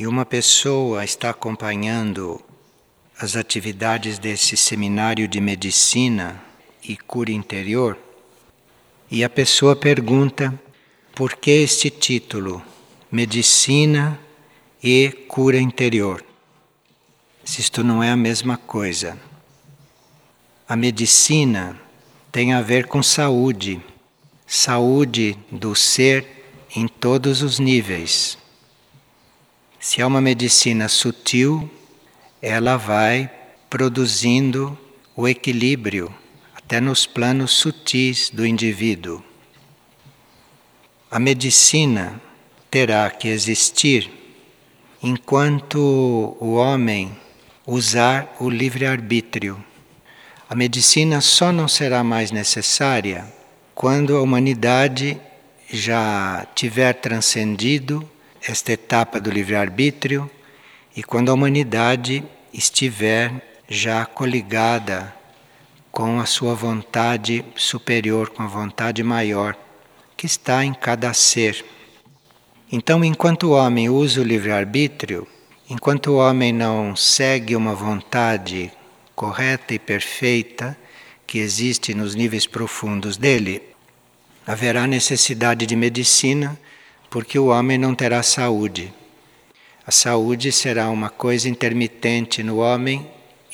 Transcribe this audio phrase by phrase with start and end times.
[0.00, 2.40] e uma pessoa está acompanhando
[3.18, 6.42] as atividades desse seminário de medicina
[6.82, 7.98] e cura interior,
[9.10, 10.58] e a pessoa pergunta
[11.14, 12.62] por que este título,
[13.12, 14.18] Medicina
[14.82, 16.24] e Cura Interior?
[17.44, 19.20] Se isto não é a mesma coisa.
[20.66, 21.78] A medicina
[22.32, 23.78] tem a ver com saúde,
[24.46, 26.26] saúde do ser
[26.74, 28.39] em todos os níveis.
[29.82, 31.68] Se é uma medicina sutil,
[32.42, 33.30] ela vai
[33.70, 34.78] produzindo
[35.16, 36.14] o equilíbrio
[36.54, 39.24] até nos planos sutis do indivíduo.
[41.10, 42.20] A medicina
[42.70, 44.10] terá que existir
[45.02, 45.78] enquanto
[46.38, 47.16] o homem
[47.66, 49.64] usar o livre-arbítrio.
[50.46, 53.24] A medicina só não será mais necessária
[53.74, 55.18] quando a humanidade
[55.72, 58.06] já tiver transcendido
[58.42, 60.30] esta etapa do livre-arbítrio
[60.96, 63.32] e quando a humanidade estiver
[63.68, 65.14] já coligada
[65.92, 69.56] com a sua vontade superior, com a vontade maior
[70.16, 71.64] que está em cada ser.
[72.70, 75.26] Então, enquanto o homem usa o livre-arbítrio,
[75.68, 78.70] enquanto o homem não segue uma vontade
[79.14, 80.76] correta e perfeita
[81.26, 83.62] que existe nos níveis profundos dele,
[84.46, 86.58] haverá necessidade de medicina
[87.10, 88.94] porque o homem não terá saúde.
[89.84, 93.04] A saúde será uma coisa intermitente no homem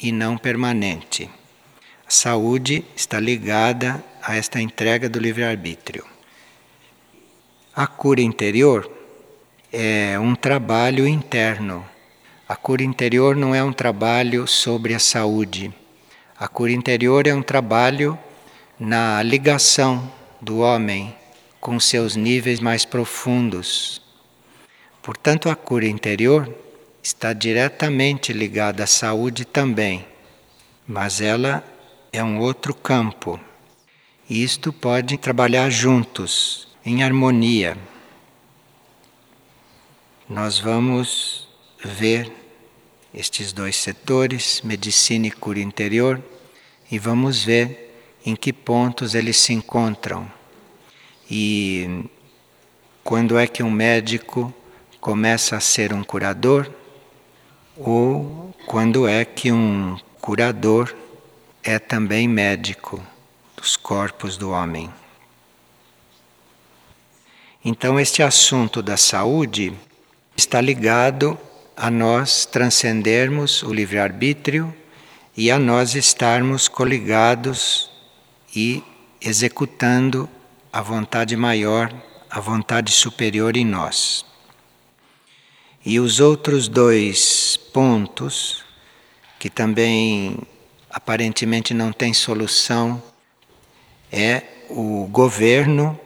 [0.00, 1.30] e não permanente.
[2.06, 6.04] A saúde está ligada a esta entrega do livre-arbítrio.
[7.74, 8.90] A cura interior
[9.72, 11.84] é um trabalho interno.
[12.46, 15.72] A cura interior não é um trabalho sobre a saúde.
[16.38, 18.18] A cura interior é um trabalho
[18.78, 20.10] na ligação
[20.40, 21.14] do homem
[21.66, 24.00] com seus níveis mais profundos.
[25.02, 26.48] Portanto, a cura interior
[27.02, 30.06] está diretamente ligada à saúde também,
[30.86, 31.64] mas ela
[32.12, 33.40] é um outro campo.
[34.30, 37.76] E isto pode trabalhar juntos, em harmonia.
[40.28, 41.48] Nós vamos
[41.84, 42.30] ver
[43.12, 46.22] estes dois setores, medicina e cura interior,
[46.88, 47.92] e vamos ver
[48.24, 50.35] em que pontos eles se encontram
[51.30, 52.04] e
[53.02, 54.52] quando é que um médico
[55.00, 56.70] começa a ser um curador?
[57.76, 60.94] Ou quando é que um curador
[61.62, 63.04] é também médico
[63.56, 64.90] dos corpos do homem?
[67.64, 69.72] Então, este assunto da saúde
[70.36, 71.36] está ligado
[71.76, 74.74] a nós transcendermos o livre-arbítrio
[75.36, 77.90] e a nós estarmos coligados
[78.54, 78.82] e
[79.20, 80.28] executando
[80.76, 81.90] a vontade maior,
[82.28, 84.26] a vontade superior em nós.
[85.82, 88.62] E os outros dois pontos,
[89.38, 90.36] que também
[90.90, 93.02] aparentemente não têm solução,
[94.12, 95.98] é o governo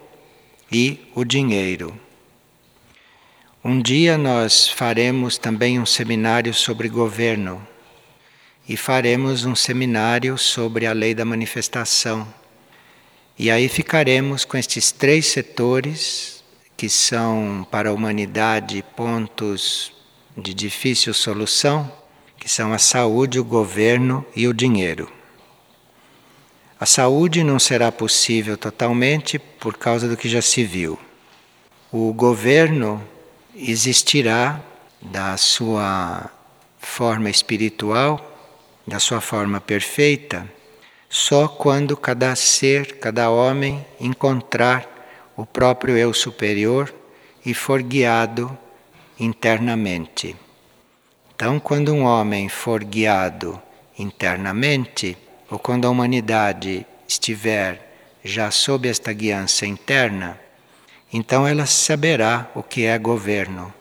[0.71, 1.99] e o dinheiro.
[3.65, 7.61] Um dia nós faremos também um seminário sobre governo
[8.69, 12.39] e faremos um seminário sobre a lei da manifestação
[13.43, 16.45] e aí ficaremos com estes três setores
[16.77, 19.95] que são para a humanidade pontos
[20.37, 21.91] de difícil solução,
[22.39, 25.11] que são a saúde, o governo e o dinheiro.
[26.79, 30.99] A saúde não será possível totalmente por causa do que já se viu.
[31.91, 33.03] O governo
[33.57, 34.61] existirá
[35.01, 36.31] da sua
[36.79, 38.21] forma espiritual,
[38.87, 40.47] da sua forma perfeita
[41.13, 44.89] só quando cada ser, cada homem encontrar
[45.37, 46.95] o próprio eu superior
[47.45, 48.57] e for guiado
[49.19, 50.37] internamente.
[51.35, 53.61] Então, quando um homem for guiado
[53.99, 55.19] internamente,
[55.51, 57.91] ou quando a humanidade estiver
[58.23, 60.39] já sob esta guiança interna,
[61.13, 63.75] então ela saberá o que é governo.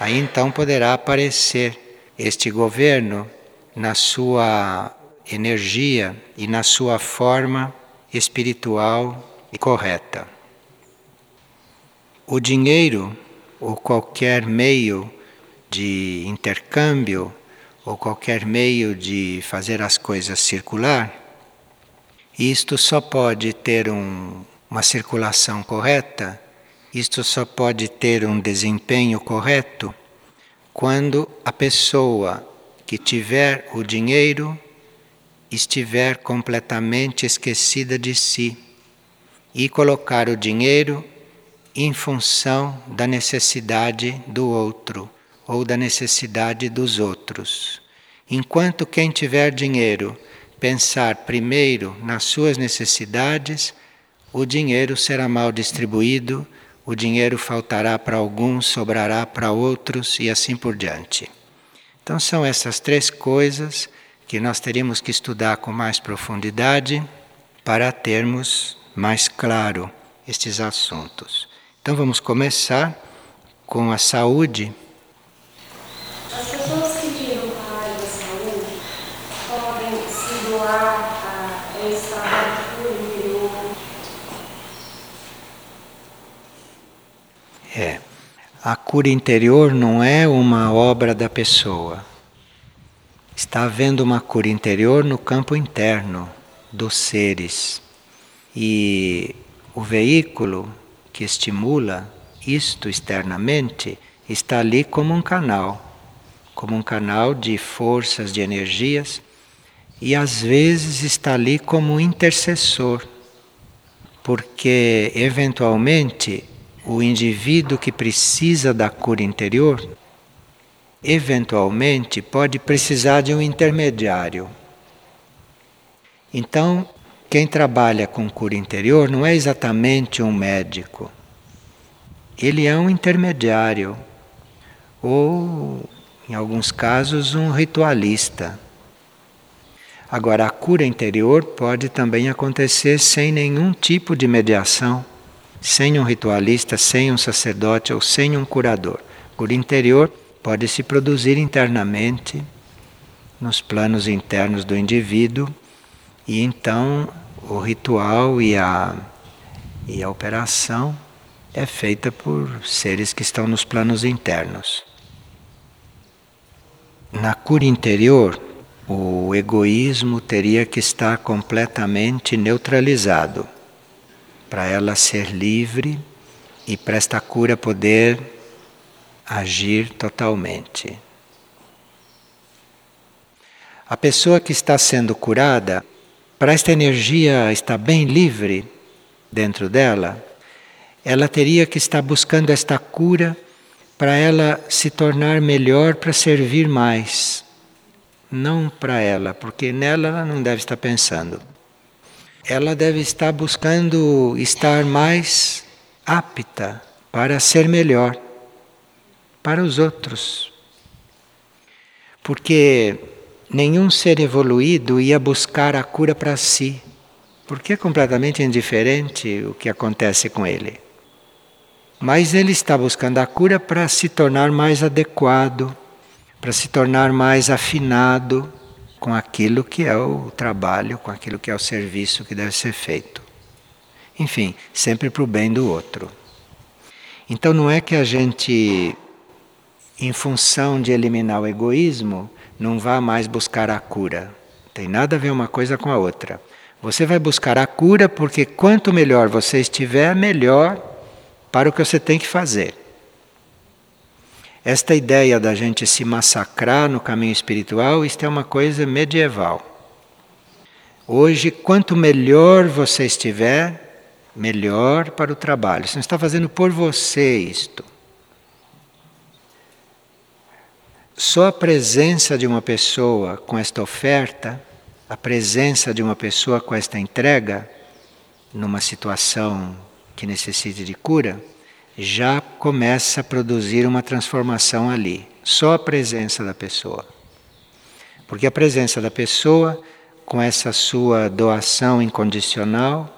[0.00, 3.30] Aí então poderá aparecer este governo
[3.76, 4.96] na sua
[5.30, 7.74] energia e na sua forma
[8.12, 10.26] espiritual e correta.
[12.26, 13.16] O dinheiro
[13.60, 15.10] ou qualquer meio
[15.68, 17.32] de intercâmbio
[17.84, 21.12] ou qualquer meio de fazer as coisas circular,
[22.38, 26.40] isto só pode ter um, uma circulação correta,
[26.92, 29.94] isto só pode ter um desempenho correto
[30.72, 32.46] quando a pessoa
[32.86, 34.58] que tiver o dinheiro
[35.50, 38.56] estiver completamente esquecida de si
[39.54, 41.04] e colocar o dinheiro
[41.74, 45.10] em função da necessidade do outro
[45.46, 47.80] ou da necessidade dos outros.
[48.30, 50.16] Enquanto quem tiver dinheiro
[50.60, 53.74] pensar primeiro nas suas necessidades,
[54.32, 56.46] o dinheiro será mal distribuído,
[56.86, 61.28] o dinheiro faltará para alguns, sobrará para outros e assim por diante.
[62.02, 63.88] Então, são essas três coisas
[64.30, 67.02] que nós teríamos que estudar com mais profundidade
[67.64, 69.90] para termos mais claro
[70.24, 71.48] estes assuntos.
[71.82, 72.96] Então, vamos começar
[73.66, 74.72] com a saúde.
[76.32, 78.66] As pessoas que viram a área da saúde
[79.48, 81.74] podem se doar a
[82.84, 83.50] interior.
[87.74, 88.00] É.
[88.62, 92.08] A cura interior não é uma obra da pessoa.
[93.42, 96.28] Está havendo uma cura interior no campo interno
[96.70, 97.80] dos seres.
[98.54, 99.34] E
[99.74, 100.68] o veículo
[101.10, 102.12] que estimula
[102.46, 103.98] isto externamente
[104.28, 105.86] está ali como um canal
[106.54, 109.22] como um canal de forças, de energias,
[109.98, 113.08] e às vezes está ali como um intercessor,
[114.22, 116.44] porque eventualmente
[116.84, 119.80] o indivíduo que precisa da cura interior,
[121.02, 124.48] eventualmente pode precisar de um intermediário.
[126.32, 126.88] Então,
[127.28, 131.10] quem trabalha com cura interior não é exatamente um médico.
[132.38, 133.96] Ele é um intermediário
[135.02, 135.88] ou
[136.30, 138.56] em alguns casos, um ritualista.
[140.08, 145.04] Agora, a cura interior pode também acontecer sem nenhum tipo de mediação,
[145.60, 149.00] sem um ritualista, sem um sacerdote ou sem um curador.
[149.36, 150.08] Cura interior
[150.42, 152.42] pode se produzir internamente,
[153.40, 155.48] nos planos internos do indivíduo,
[156.26, 157.08] e então
[157.48, 158.94] o ritual e a,
[159.86, 160.96] e a operação
[161.52, 164.84] é feita por seres que estão nos planos internos.
[167.12, 168.40] Na cura interior,
[168.86, 173.46] o egoísmo teria que estar completamente neutralizado
[174.48, 175.98] para ela ser livre
[176.66, 178.39] e para esta cura poder
[179.30, 180.98] agir totalmente.
[183.88, 185.84] A pessoa que está sendo curada,
[186.36, 188.64] para esta energia estar bem livre
[189.30, 190.20] dentro dela,
[191.04, 193.36] ela teria que estar buscando esta cura
[193.96, 197.44] para ela se tornar melhor para servir mais.
[198.30, 201.40] Não para ela, porque nela ela não deve estar pensando.
[202.44, 205.64] Ela deve estar buscando estar mais
[206.04, 206.82] apta
[207.12, 208.29] para ser melhor
[209.42, 210.52] para os outros.
[212.22, 212.98] Porque
[213.48, 216.80] nenhum ser evoluído ia buscar a cura para si,
[217.46, 220.78] porque é completamente indiferente o que acontece com ele.
[221.98, 225.76] Mas ele está buscando a cura para se tornar mais adequado,
[226.40, 228.50] para se tornar mais afinado
[228.98, 232.72] com aquilo que é o trabalho, com aquilo que é o serviço que deve ser
[232.72, 233.22] feito.
[234.18, 236.10] Enfim, sempre para o bem do outro.
[237.28, 238.94] Então não é que a gente,
[240.00, 244.34] em função de eliminar o egoísmo, não vá mais buscar a cura.
[244.72, 246.40] Tem nada a ver uma coisa com a outra.
[246.82, 250.80] Você vai buscar a cura porque quanto melhor você estiver, melhor
[251.52, 252.74] para o que você tem que fazer.
[254.64, 259.66] Esta ideia da gente se massacrar no caminho espiritual, isto é uma coisa medieval.
[261.06, 265.86] Hoje, quanto melhor você estiver, melhor para o trabalho.
[265.86, 267.84] Você não está fazendo por você isto.
[271.22, 274.58] Só a presença de uma pessoa com esta oferta,
[275.06, 277.68] a presença de uma pessoa com esta entrega,
[278.54, 279.76] numa situação
[280.16, 281.38] que necessite de cura,
[281.94, 285.28] já começa a produzir uma transformação ali.
[285.44, 287.06] Só a presença da pessoa.
[288.26, 289.78] Porque a presença da pessoa,
[290.24, 293.14] com essa sua doação incondicional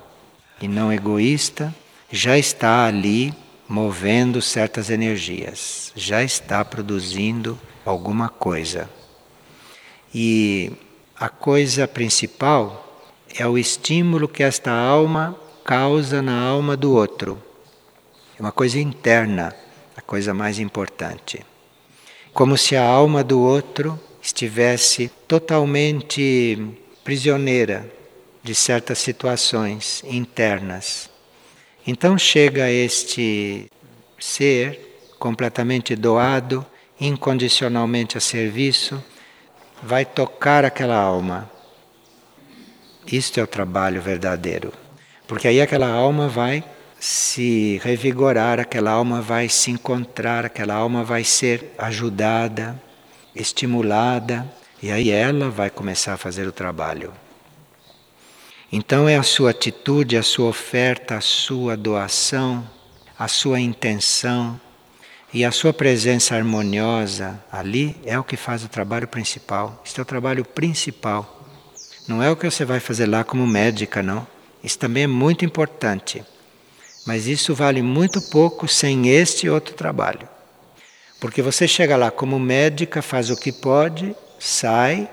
[0.61, 1.73] e não egoísta,
[2.11, 3.33] já está ali
[3.73, 8.87] movendo certas energias, já está produzindo alguma coisa.
[10.15, 10.71] E
[11.17, 13.03] a coisa principal
[13.35, 17.43] é o estímulo que esta alma causa na alma do outro.
[18.39, 19.57] É uma coisa interna,
[19.97, 21.41] a coisa mais importante.
[22.35, 26.61] Como se a alma do outro estivesse totalmente
[27.03, 27.91] prisioneira
[28.43, 31.12] de certas situações internas.
[31.87, 33.67] Então chega este
[34.19, 36.65] ser completamente doado,
[37.01, 39.03] incondicionalmente a serviço,
[39.83, 41.51] vai tocar aquela alma.
[43.07, 44.73] Isto é o trabalho verdadeiro.
[45.27, 46.63] Porque aí aquela alma vai
[47.01, 52.81] se revigorar, aquela alma vai se encontrar, aquela alma vai ser ajudada,
[53.35, 54.47] estimulada,
[54.81, 57.13] e aí ela vai começar a fazer o trabalho.
[58.75, 62.67] Então é a sua atitude, a sua oferta, a sua doação,
[63.19, 64.59] a sua intenção
[65.31, 69.83] e a sua presença harmoniosa ali é o que faz o trabalho principal.
[69.85, 71.47] Este é o trabalho principal.
[72.09, 74.27] Não é o que você vai fazer lá como médica, não.
[74.65, 76.25] Isso também é muito importante.
[77.07, 80.27] Mas isso vale muito pouco sem este outro trabalho.
[81.21, 85.11] Porque você chega lá como médica, faz o que pode, sai,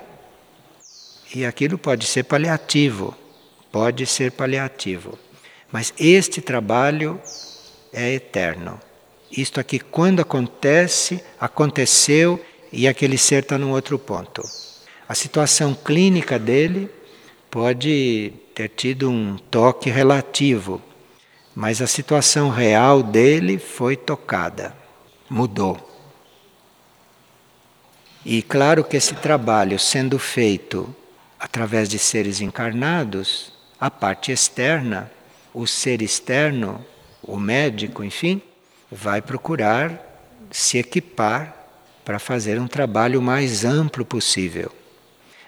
[1.35, 3.17] e aquilo pode ser paliativo
[3.71, 5.17] pode ser paliativo.
[5.71, 7.19] Mas este trabalho
[7.93, 8.79] é eterno.
[9.31, 14.43] Isto aqui, quando acontece, aconteceu e aquele ser está num outro ponto.
[15.07, 16.89] A situação clínica dele
[17.49, 20.81] pode ter tido um toque relativo,
[21.55, 24.75] mas a situação real dele foi tocada,
[25.29, 25.77] mudou.
[28.25, 30.93] E claro que esse trabalho sendo feito
[31.39, 35.11] através de seres encarnados, a parte externa,
[35.53, 36.85] o ser externo,
[37.23, 38.41] o médico, enfim,
[38.91, 39.99] vai procurar
[40.51, 41.55] se equipar
[42.03, 44.71] para fazer um trabalho mais amplo possível.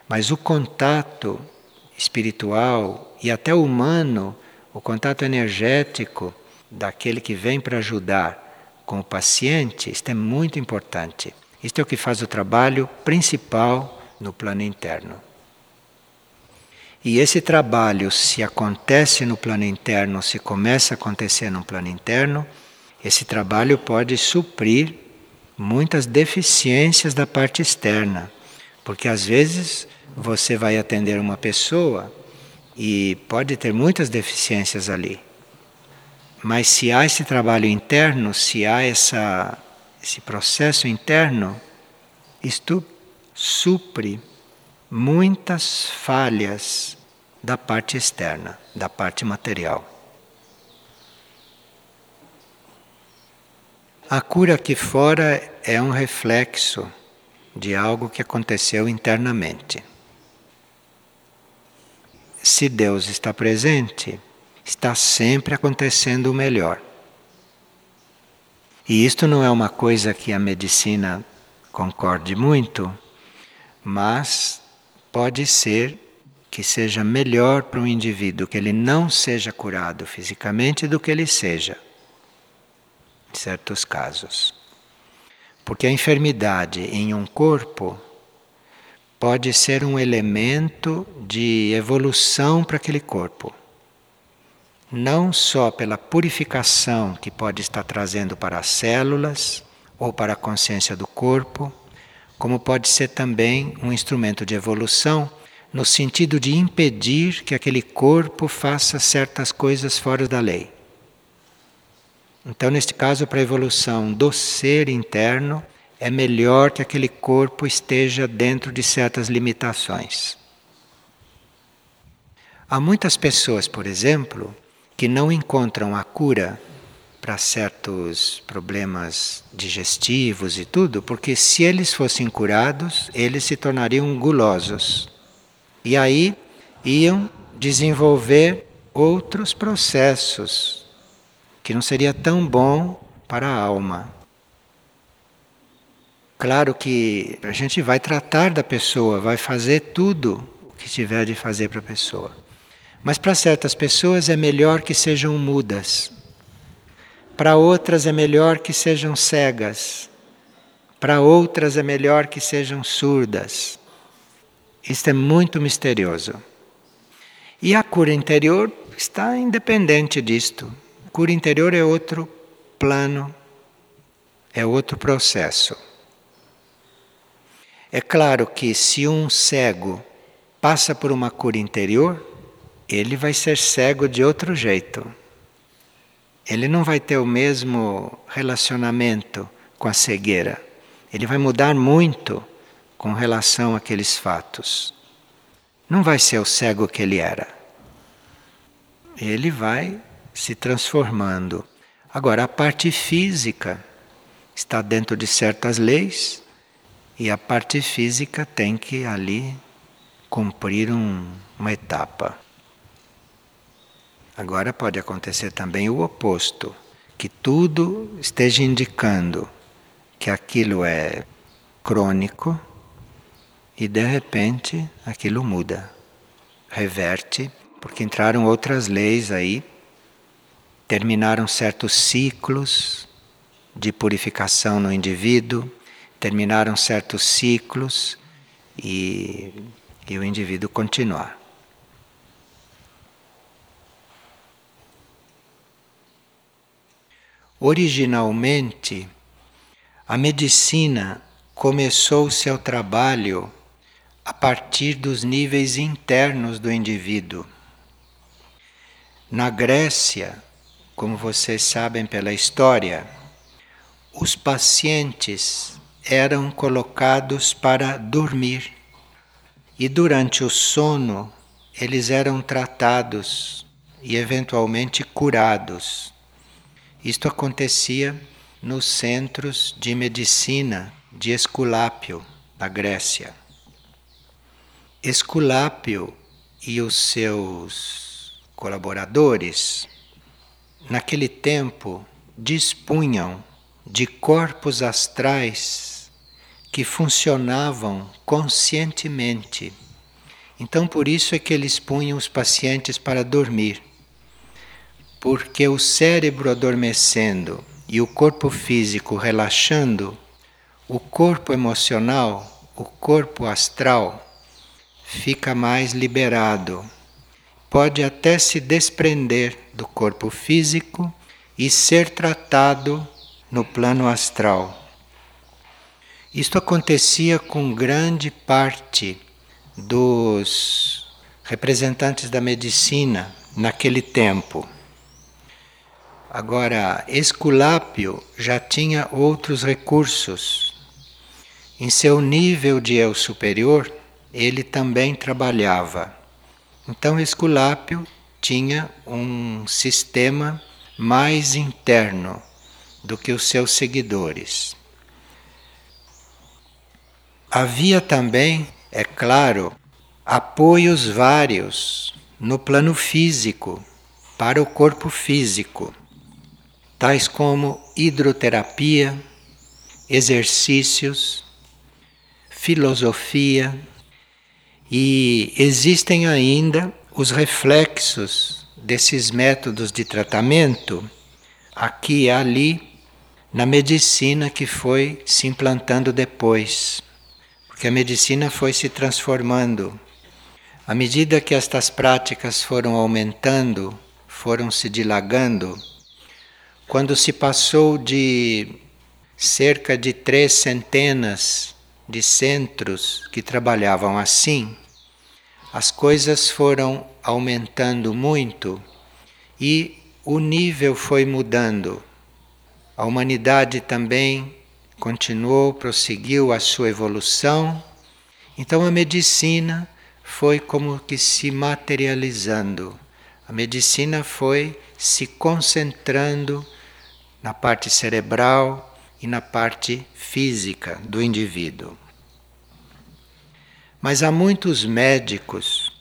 [0.07, 1.39] Mas o contato
[1.97, 4.35] espiritual e até humano,
[4.73, 6.33] o contato energético
[6.69, 11.33] daquele que vem para ajudar com o paciente, isto é muito importante.
[11.63, 15.15] Isto é o que faz o trabalho principal no plano interno.
[17.03, 22.45] E esse trabalho, se acontece no plano interno, se começa a acontecer no plano interno,
[23.03, 24.93] esse trabalho pode suprir
[25.57, 28.31] muitas deficiências da parte externa.
[28.83, 32.13] Porque às vezes você vai atender uma pessoa
[32.77, 35.19] e pode ter muitas deficiências ali.
[36.43, 39.57] Mas se há esse trabalho interno, se há essa,
[40.03, 41.59] esse processo interno,
[42.43, 42.83] isto
[43.33, 44.19] supre
[44.93, 46.97] muitas falhas
[47.41, 49.87] da parte externa, da parte material.
[54.09, 56.91] A cura aqui fora é um reflexo
[57.55, 59.81] de algo que aconteceu internamente.
[62.43, 64.19] Se Deus está presente,
[64.65, 66.81] está sempre acontecendo o melhor.
[68.89, 71.23] E isto não é uma coisa que a medicina
[71.71, 72.93] concorde muito,
[73.81, 74.60] mas
[75.11, 75.97] pode ser
[76.49, 81.25] que seja melhor para um indivíduo que ele não seja curado fisicamente do que ele
[81.25, 81.77] seja,
[83.33, 84.53] em certos casos.
[85.63, 87.99] Porque a enfermidade em um corpo
[89.17, 93.53] pode ser um elemento de evolução para aquele corpo.
[94.91, 99.63] Não só pela purificação que pode estar trazendo para as células
[99.97, 101.71] ou para a consciência do corpo,
[102.41, 105.29] como pode ser também um instrumento de evolução
[105.71, 110.73] no sentido de impedir que aquele corpo faça certas coisas fora da lei.
[112.43, 115.63] Então, neste caso, para a evolução do ser interno,
[115.99, 120.35] é melhor que aquele corpo esteja dentro de certas limitações.
[122.67, 124.55] Há muitas pessoas, por exemplo,
[124.97, 126.59] que não encontram a cura
[127.21, 135.07] para certos problemas digestivos e tudo, porque se eles fossem curados, eles se tornariam gulosos.
[135.85, 136.35] E aí
[136.83, 140.85] iam desenvolver outros processos
[141.61, 144.11] que não seria tão bom para a alma.
[146.39, 151.35] Claro que a gente vai tratar da pessoa, vai fazer tudo o que tiver de
[151.35, 152.35] fazer para a pessoa.
[153.03, 156.11] Mas para certas pessoas é melhor que sejam mudas.
[157.41, 160.07] Para outras é melhor que sejam cegas.
[160.99, 163.79] Para outras é melhor que sejam surdas.
[164.87, 166.35] Isto é muito misterioso.
[167.59, 170.71] E a cura interior está independente disto.
[171.07, 172.29] A cura interior é outro
[172.77, 173.33] plano,
[174.53, 175.75] é outro processo.
[177.91, 179.99] É claro que se um cego
[180.61, 182.23] passa por uma cura interior,
[182.87, 185.20] ele vai ser cego de outro jeito.
[186.47, 190.61] Ele não vai ter o mesmo relacionamento com a cegueira.
[191.13, 192.43] Ele vai mudar muito
[192.97, 194.93] com relação àqueles fatos.
[195.89, 197.47] Não vai ser o cego que ele era.
[199.17, 199.99] Ele vai
[200.33, 201.65] se transformando.
[202.13, 203.83] Agora, a parte física
[204.55, 206.41] está dentro de certas leis
[207.19, 209.55] e a parte física tem que ali
[210.29, 211.27] cumprir um,
[211.59, 212.37] uma etapa.
[214.35, 216.73] Agora pode acontecer também o oposto,
[217.17, 219.47] que tudo esteja indicando
[220.17, 221.25] que aquilo é
[221.83, 222.59] crônico
[223.77, 225.91] e de repente aquilo muda,
[226.69, 229.63] reverte, porque entraram outras leis aí,
[230.87, 233.09] terminaram certos ciclos
[233.75, 235.69] de purificação no indivíduo,
[236.19, 238.17] terminaram certos ciclos
[238.77, 239.53] e,
[240.07, 241.40] e o indivíduo continuar.
[247.63, 249.07] Originalmente,
[250.07, 251.21] a medicina
[251.53, 253.53] começou seu trabalho
[254.25, 257.45] a partir dos níveis internos do indivíduo.
[259.29, 260.43] Na Grécia,
[260.95, 263.05] como vocês sabem pela história,
[264.11, 268.73] os pacientes eram colocados para dormir
[269.77, 271.31] e durante o sono
[271.79, 273.67] eles eram tratados
[274.01, 276.11] e eventualmente curados.
[277.03, 278.15] Isto acontecia
[278.61, 282.23] nos centros de medicina de Esculápio,
[282.59, 283.33] na Grécia.
[285.01, 286.13] Esculápio
[286.61, 289.87] e os seus colaboradores,
[290.91, 292.05] naquele tempo,
[292.37, 293.43] dispunham
[293.83, 296.11] de corpos astrais
[296.71, 299.73] que funcionavam conscientemente.
[300.59, 303.81] Então, por isso é que eles punham os pacientes para dormir
[305.21, 310.17] porque o cérebro adormecendo e o corpo físico relaxando,
[310.87, 314.27] o corpo emocional, o corpo astral,
[315.05, 316.83] fica mais liberado.
[317.69, 321.13] Pode até se desprender do corpo físico
[321.55, 323.07] e ser tratado
[323.51, 324.75] no plano astral.
[326.33, 329.21] Isto acontecia com grande parte
[329.77, 331.05] dos
[331.43, 334.67] representantes da medicina naquele tempo.
[336.33, 340.73] Agora, Esculápio já tinha outros recursos.
[341.77, 343.91] Em seu nível de eu superior,
[344.33, 346.15] ele também trabalhava.
[346.87, 348.07] Então, Esculápio
[348.39, 350.61] tinha um sistema
[350.97, 352.41] mais interno
[353.03, 354.73] do que os seus seguidores.
[357.51, 359.73] Havia também, é claro,
[360.25, 363.83] apoios vários no plano físico,
[364.37, 365.93] para o corpo físico
[367.01, 369.19] tais como hidroterapia,
[370.07, 371.43] exercícios,
[372.51, 373.75] filosofia,
[374.91, 381.09] e existem ainda os reflexos desses métodos de tratamento
[381.75, 382.99] aqui e ali
[383.51, 387.01] na medicina que foi se implantando depois,
[387.67, 389.99] porque a medicina foi se transformando.
[390.85, 395.75] À medida que estas práticas foram aumentando, foram se dilagando,
[396.91, 398.67] quando se passou de
[399.37, 401.73] cerca de três centenas
[402.05, 404.75] de centros que trabalhavam assim,
[405.71, 408.83] as coisas foram aumentando muito
[409.57, 412.03] e o nível foi mudando.
[412.97, 414.53] A humanidade também
[414.99, 417.81] continuou, prosseguiu a sua evolução.
[418.57, 419.87] Então a medicina
[420.25, 422.99] foi como que se materializando.
[423.47, 426.65] A medicina foi se concentrando
[427.41, 431.97] na parte cerebral e na parte física do indivíduo.
[434.01, 435.91] Mas há muitos médicos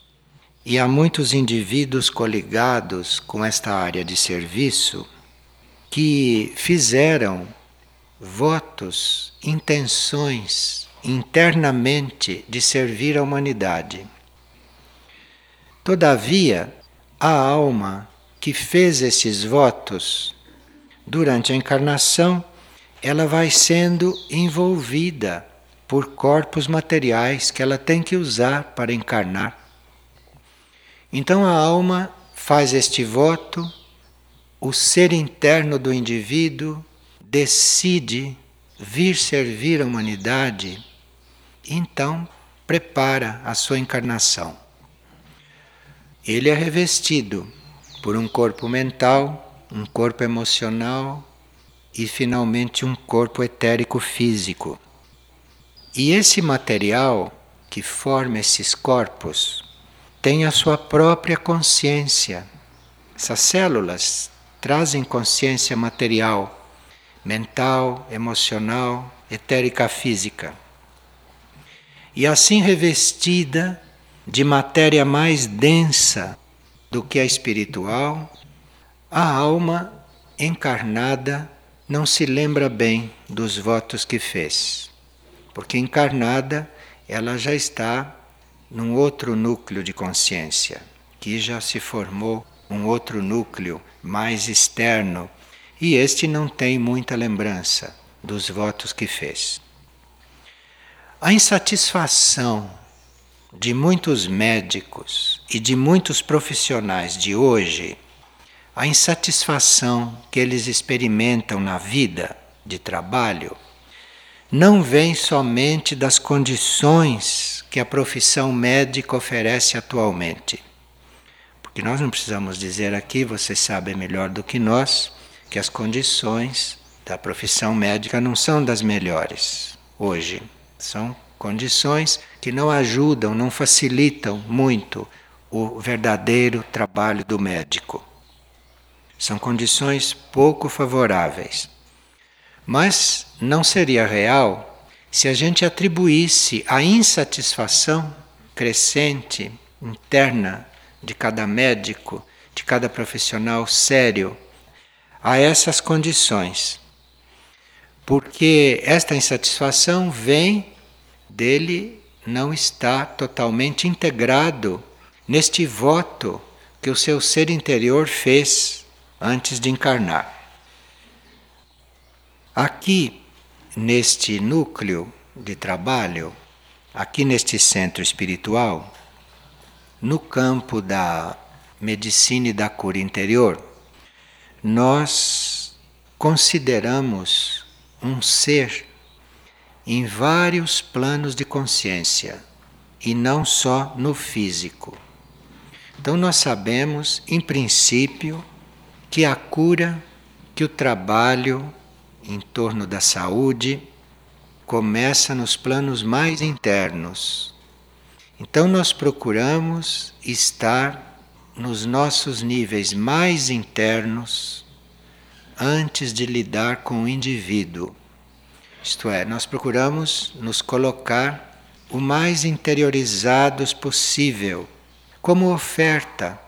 [0.65, 5.07] e há muitos indivíduos coligados com esta área de serviço
[5.89, 7.47] que fizeram
[8.19, 14.05] votos, intenções internamente de servir a humanidade.
[15.83, 16.73] Todavia,
[17.19, 18.07] a alma
[18.39, 20.35] que fez esses votos
[21.05, 22.43] durante a encarnação,
[23.01, 25.45] ela vai sendo envolvida
[25.87, 29.57] por corpos materiais que ela tem que usar para encarnar.
[31.11, 33.69] Então a alma faz este voto,
[34.59, 36.83] o ser interno do indivíduo
[37.19, 38.37] decide
[38.79, 40.83] vir servir a humanidade,
[41.67, 42.27] então
[42.65, 44.57] prepara a sua encarnação.
[46.25, 47.51] Ele é revestido
[48.01, 51.23] por um corpo mental um corpo emocional
[51.97, 54.79] e finalmente um corpo etérico físico.
[55.95, 57.31] E esse material
[57.69, 59.63] que forma esses corpos
[60.21, 62.45] tem a sua própria consciência.
[63.15, 64.29] Essas células
[64.59, 66.69] trazem consciência material,
[67.23, 70.53] mental, emocional, etérica física.
[72.15, 73.81] E assim revestida
[74.27, 76.37] de matéria mais densa
[76.91, 78.31] do que a espiritual,
[79.13, 79.91] a alma
[80.39, 81.51] encarnada
[81.87, 84.89] não se lembra bem dos votos que fez.
[85.53, 86.71] Porque encarnada
[87.09, 88.15] ela já está
[88.69, 90.81] num outro núcleo de consciência,
[91.19, 95.29] que já se formou um outro núcleo mais externo,
[95.81, 97.93] e este não tem muita lembrança
[98.23, 99.59] dos votos que fez.
[101.19, 102.71] A insatisfação
[103.51, 107.97] de muitos médicos e de muitos profissionais de hoje,
[108.75, 113.55] a insatisfação que eles experimentam na vida de trabalho,
[114.51, 120.61] não vem somente das condições que a profissão médica oferece atualmente.
[121.61, 125.11] Porque nós não precisamos dizer aqui, vocês sabem melhor do que nós,
[125.49, 130.41] que as condições da profissão médica não são das melhores hoje.
[130.77, 135.07] São condições que não ajudam, não facilitam muito
[135.49, 138.10] o verdadeiro trabalho do médico.
[139.21, 141.69] São condições pouco favoráveis.
[142.65, 148.15] Mas não seria real se a gente atribuísse a insatisfação
[148.55, 150.67] crescente interna
[151.03, 154.35] de cada médico, de cada profissional sério,
[155.21, 156.79] a essas condições.
[158.03, 160.73] Porque esta insatisfação vem
[161.29, 164.83] dele não estar totalmente integrado
[165.27, 166.41] neste voto
[166.81, 168.80] que o seu ser interior fez
[169.21, 170.33] antes de encarnar.
[172.55, 173.21] Aqui,
[173.77, 176.35] neste núcleo de trabalho,
[176.91, 178.91] aqui neste centro espiritual,
[180.01, 181.37] no campo da
[181.79, 183.63] medicina e da cura interior,
[184.63, 185.77] nós
[186.17, 187.63] consideramos
[188.01, 188.87] um ser
[189.85, 192.43] em vários planos de consciência
[192.99, 194.97] e não só no físico.
[195.99, 198.43] Então, nós sabemos, em princípio,
[199.11, 200.01] que a cura,
[200.55, 201.71] que o trabalho
[202.23, 203.83] em torno da saúde
[204.65, 207.53] começa nos planos mais internos.
[208.39, 211.19] Então nós procuramos estar
[211.57, 214.63] nos nossos níveis mais internos
[215.59, 217.93] antes de lidar com o indivíduo.
[218.81, 224.65] Isto é, nós procuramos nos colocar o mais interiorizados possível
[225.21, 226.39] como oferta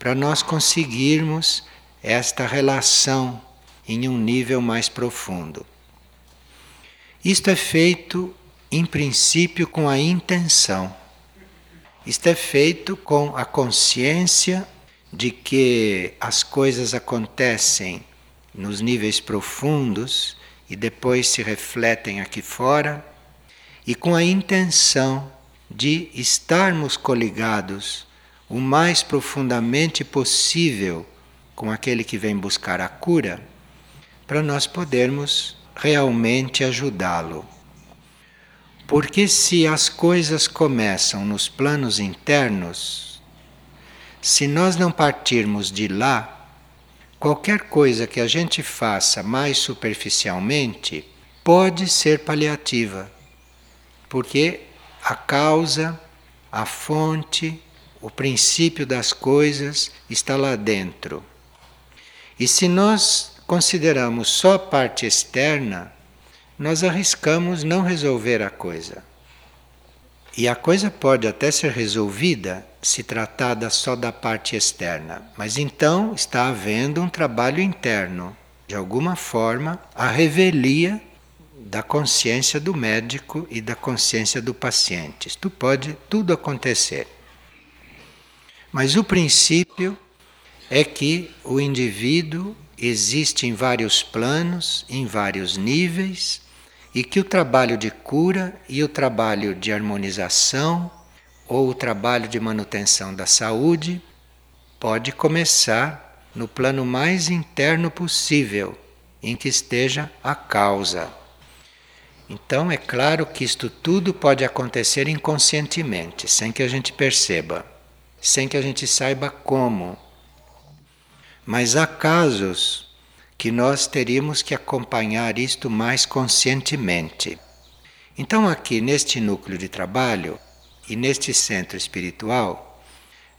[0.00, 1.64] para nós conseguirmos
[2.02, 3.40] esta relação
[3.86, 5.64] em um nível mais profundo.
[7.24, 8.34] Isto é feito,
[8.70, 10.94] em princípio, com a intenção.
[12.04, 14.66] Isto é feito com a consciência
[15.12, 18.04] de que as coisas acontecem
[18.52, 20.36] nos níveis profundos
[20.68, 23.06] e depois se refletem aqui fora,
[23.86, 25.30] e com a intenção
[25.70, 28.06] de estarmos coligados
[28.48, 31.06] o mais profundamente possível
[31.62, 33.40] com aquele que vem buscar a cura
[34.26, 37.46] para nós podermos realmente ajudá-lo.
[38.84, 43.22] Porque se as coisas começam nos planos internos,
[44.20, 46.48] se nós não partirmos de lá,
[47.20, 51.08] qualquer coisa que a gente faça mais superficialmente
[51.44, 53.08] pode ser paliativa,
[54.08, 54.62] porque
[55.04, 55.96] a causa,
[56.50, 57.62] a fonte,
[58.00, 61.22] o princípio das coisas está lá dentro.
[62.38, 65.92] E se nós consideramos só a parte externa,
[66.58, 69.04] nós arriscamos não resolver a coisa.
[70.36, 76.14] E a coisa pode até ser resolvida se tratada só da parte externa, mas então
[76.14, 78.34] está havendo um trabalho interno,
[78.66, 81.00] de alguma forma, a revelia
[81.54, 85.28] da consciência do médico e da consciência do paciente.
[85.28, 87.06] Isto pode tudo acontecer.
[88.72, 89.96] Mas o princípio
[90.74, 96.40] é que o indivíduo existe em vários planos, em vários níveis,
[96.94, 100.90] e que o trabalho de cura e o trabalho de harmonização
[101.46, 104.00] ou o trabalho de manutenção da saúde
[104.80, 108.74] pode começar no plano mais interno possível,
[109.22, 111.12] em que esteja a causa.
[112.30, 117.62] Então é claro que isto tudo pode acontecer inconscientemente, sem que a gente perceba,
[118.22, 119.98] sem que a gente saiba como.
[121.44, 122.88] Mas há casos
[123.36, 127.36] que nós teríamos que acompanhar isto mais conscientemente.
[128.16, 130.38] Então, aqui neste núcleo de trabalho
[130.88, 132.80] e neste centro espiritual,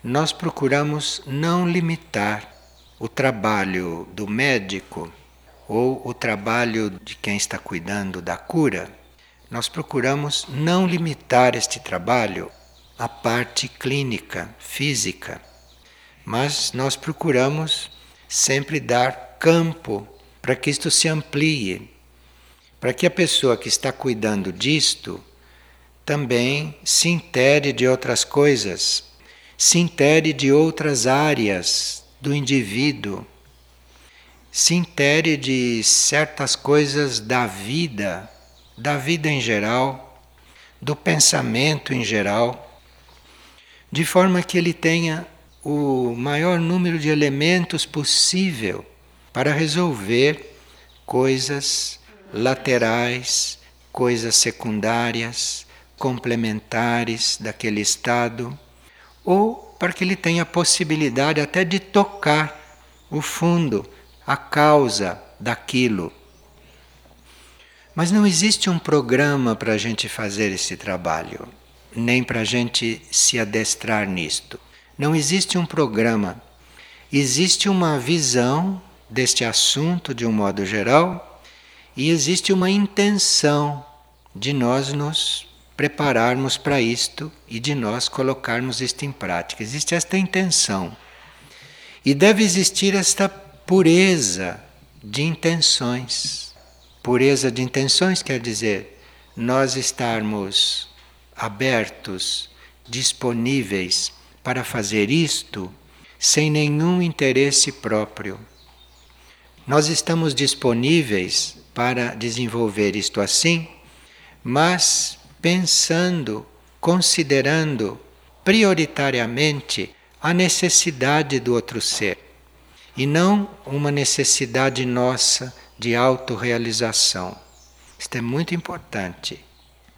[0.04, 2.54] nós procuramos não limitar
[3.00, 5.10] o trabalho do médico
[5.66, 8.92] ou o trabalho de quem está cuidando da cura.
[9.50, 12.52] Nós procuramos não limitar este trabalho
[13.00, 15.40] à parte clínica, física
[16.26, 17.92] mas nós procuramos
[18.34, 20.08] sempre dar campo
[20.42, 21.88] para que isto se amplie,
[22.80, 25.24] para que a pessoa que está cuidando disto
[26.04, 29.04] também se intere de outras coisas,
[29.56, 33.24] se intere de outras áreas do indivíduo,
[34.52, 38.28] se intere de certas coisas da vida,
[38.76, 40.24] da vida em geral,
[40.82, 42.82] do pensamento em geral,
[43.92, 45.28] de forma que ele tenha
[45.64, 48.86] o maior número de elementos possível
[49.32, 50.58] para resolver
[51.06, 52.00] coisas
[52.34, 53.58] laterais,
[53.92, 55.66] coisas secundárias,
[55.98, 58.58] complementares daquele estado,
[59.24, 62.60] ou para que ele tenha possibilidade até de tocar
[63.10, 63.88] o fundo,
[64.28, 66.12] a causa daquilo.
[67.96, 71.48] Mas não existe um programa para a gente fazer esse trabalho,
[71.96, 74.60] nem para a gente se adestrar nisto.
[74.98, 76.42] Não existe um programa.
[77.12, 81.42] Existe uma visão deste assunto de um modo geral
[81.96, 83.86] e existe uma intenção
[84.36, 89.64] de nós nos prepararmos para isto e de nós colocarmos isto em prática.
[89.64, 90.96] Existe esta intenção.
[92.06, 94.64] E deve existir esta pureza
[95.04, 96.54] de intenções.
[97.02, 99.02] Pureza de intenções quer dizer
[99.36, 100.88] nós estarmos
[101.36, 102.50] abertos,
[102.88, 104.13] disponíveis
[104.44, 105.74] para fazer isto
[106.20, 108.40] sem nenhum interesse próprio.
[109.66, 113.68] Nós estamos disponíveis para desenvolver isto assim,
[114.44, 116.46] mas pensando,
[116.80, 118.00] considerando
[118.44, 122.18] prioritariamente a necessidade do outro ser
[122.96, 127.36] e não uma necessidade nossa de autorrealização.
[127.98, 129.44] Isto é muito importante